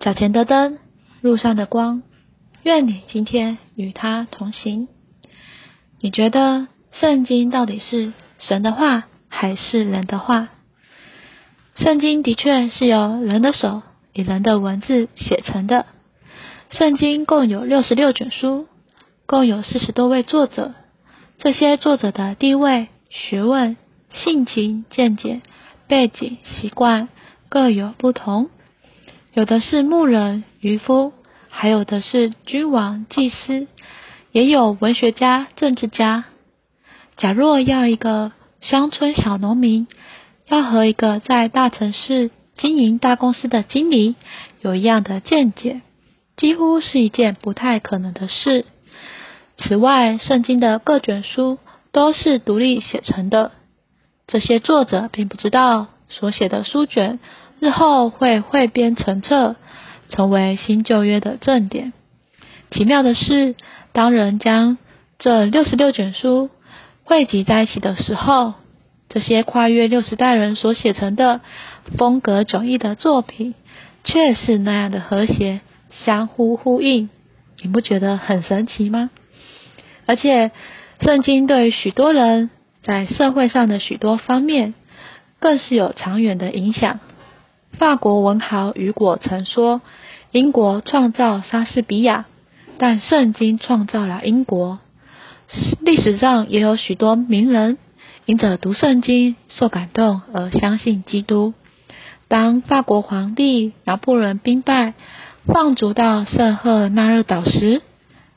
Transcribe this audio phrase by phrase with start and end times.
[0.00, 0.78] 脚前的灯，
[1.22, 2.02] 路上的光。
[2.62, 4.86] 愿你今天与他同行。
[6.00, 10.50] 你觉得圣经到底是神的话还是人的话？
[11.74, 13.82] 圣经的确是由人的手
[14.12, 15.86] 以人的文字写成的。
[16.70, 18.68] 圣经共有六十六卷书，
[19.26, 20.74] 共有四十多位作者。
[21.38, 23.76] 这些作者的地位、学问、
[24.12, 25.40] 性情、见解、
[25.88, 27.08] 背景、习惯
[27.48, 28.50] 各有不同。
[29.38, 31.12] 有的是牧人、渔夫，
[31.48, 33.68] 还有的是君王、祭司，
[34.32, 36.24] 也有文学家、政治家。
[37.16, 39.86] 假若要一个乡村小农民，
[40.48, 44.16] 要和一个在大城市经营大公司的经理
[44.60, 45.82] 有一样的见解，
[46.36, 48.64] 几乎是一件不太可能的事。
[49.56, 51.58] 此外，圣经的各卷书
[51.92, 53.52] 都是独立写成的。
[54.26, 57.20] 这些作者并不知道所写的书卷
[57.60, 59.56] 日后会汇编成册，
[60.08, 61.92] 成为新旧约的正典。
[62.70, 63.54] 奇妙的是，
[63.92, 64.78] 当人将
[65.18, 66.50] 这六十六卷书
[67.04, 68.54] 汇集在一起的时候，
[69.08, 71.40] 这些跨越六十代人所写成的
[71.96, 73.54] 风格迥异的作品，
[74.04, 77.08] 却是那样的和谐，相互呼应。
[77.62, 79.10] 你不觉得很神奇吗？
[80.06, 80.52] 而且，
[81.00, 82.50] 圣经对于许多人
[82.82, 84.74] 在社会上的许多方面，
[85.40, 87.00] 更是有长远的影响。
[87.78, 89.80] 法国文豪雨果曾说
[90.32, 92.26] ：“英国创造莎士比亚，
[92.76, 94.80] 但圣经创造了英国。”
[95.80, 97.78] 历史上也有许多名人
[98.26, 101.54] 因着读圣经受感动而相信基督。
[102.26, 104.94] 当法国皇帝拿破仑兵败，
[105.46, 107.80] 放逐到圣赫纳勒岛时，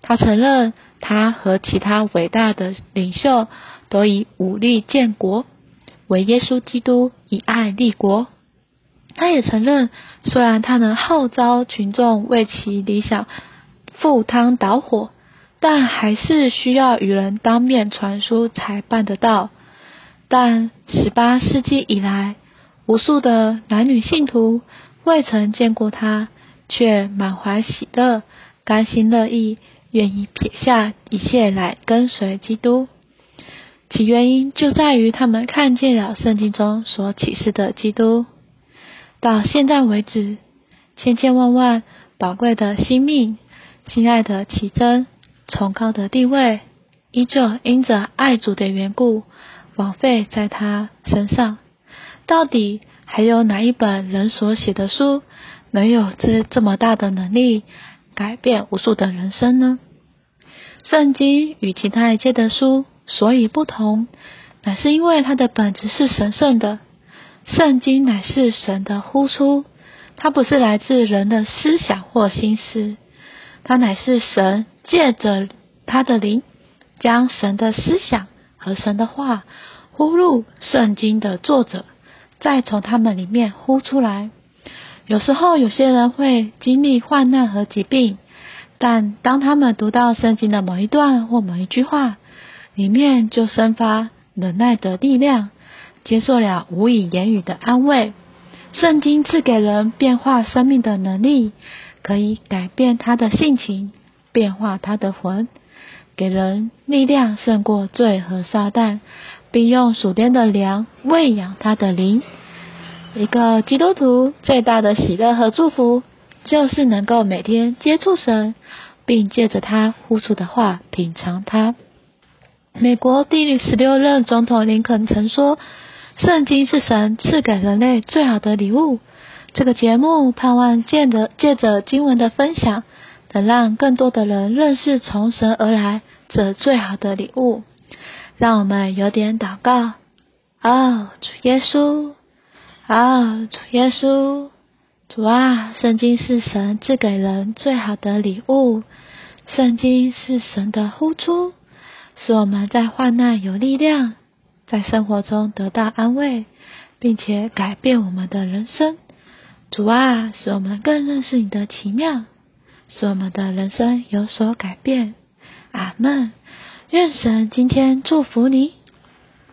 [0.02, 0.74] 他承认。
[1.04, 3.48] 他和其他伟大的领袖
[3.90, 5.48] 都以武力建国，
[6.06, 8.28] 唯耶稣基督以爱立国。
[9.16, 9.90] 他也承认，
[10.24, 13.28] 虽然他能号召群众为其理想
[13.94, 15.10] 赴汤蹈火，
[15.60, 19.50] 但还是需要与人当面传书才办得到。
[20.28, 22.36] 但十八世纪以来，
[22.86, 24.62] 无数的男女信徒
[25.04, 26.30] 未曾见过他，
[26.70, 28.24] 却满怀喜乐，
[28.64, 29.58] 甘心乐意。
[29.94, 32.88] 愿意撇下一切来跟随基督，
[33.90, 38.26] 其原因就在于他们看见了圣经中所启示的基督。
[39.22, 40.38] 到现在为止，
[40.98, 41.84] 千千万万
[42.18, 43.38] 宝贵的心命、
[43.86, 45.06] 亲爱的奇珍、
[45.48, 46.62] 崇高的地位，
[47.12, 49.22] 依旧因着爱主的缘故，
[49.76, 51.60] 枉费在他身上。
[52.26, 55.22] 到底还有哪一本人所写的书，
[55.70, 57.62] 能有这这么大的能力？
[58.16, 59.78] 改变无数的人生呢？
[60.84, 64.08] 圣经与其他一切的书所以不同，
[64.64, 66.80] 乃是因为它的本质是神圣的。
[67.46, 69.66] 圣经乃是神的呼出，
[70.16, 72.98] 它不是来自人的思想或心思，
[73.64, 75.50] 它乃是神借着
[75.86, 76.44] 他的灵，
[77.00, 79.44] 将神的思想和神的话
[79.92, 81.86] 呼入圣经的作者，
[82.40, 84.30] 再从他们里面呼出来。
[85.08, 88.18] 有时候，有些人会经历患难和疾病，
[88.78, 92.18] 但当他们读到圣经的某一段或某一句话，
[92.76, 95.50] 里面就生发忍耐的力量，
[96.04, 98.14] 接受了无以言语的安慰。
[98.74, 101.52] 圣经赐给人变化生命的能力，
[102.02, 103.92] 可以改变他的性情，
[104.32, 105.48] 变化他的魂，
[106.16, 109.00] 给人力量胜过罪和撒旦，
[109.52, 112.22] 并用属天的粮喂养他的灵。
[113.14, 116.02] 一个基督徒最大的喜乐和祝福，
[116.46, 118.56] 就是能够每天接触神，
[119.06, 121.76] 并借着他呼出的话品尝他。
[122.74, 125.60] 美国第十六任总统林肯曾说
[126.18, 129.00] ：“圣经是神赐给人类最好的礼物。”
[129.54, 132.84] 这个节目盼望借着借着经文的分享，
[133.32, 137.64] 能让更多的人认识从神而来这最好的礼物。
[138.38, 139.94] 让我们有点祷告。
[140.62, 142.14] 哦，主耶稣。
[142.88, 144.50] 啊，主耶稣，
[145.08, 148.84] 主啊，圣经是神赐给人最好的礼物，
[149.48, 151.54] 圣经是神的呼出，
[152.18, 154.16] 使我们在患难有力量，
[154.72, 156.46] 在生活中得到安慰，
[156.98, 158.98] 并且改变我们的人生。
[159.70, 162.24] 主啊，使我们更认识你的奇妙，
[162.88, 165.16] 使我们的人生有所改变。
[165.74, 166.32] 阿门。
[166.90, 168.81] 愿神今天祝福你。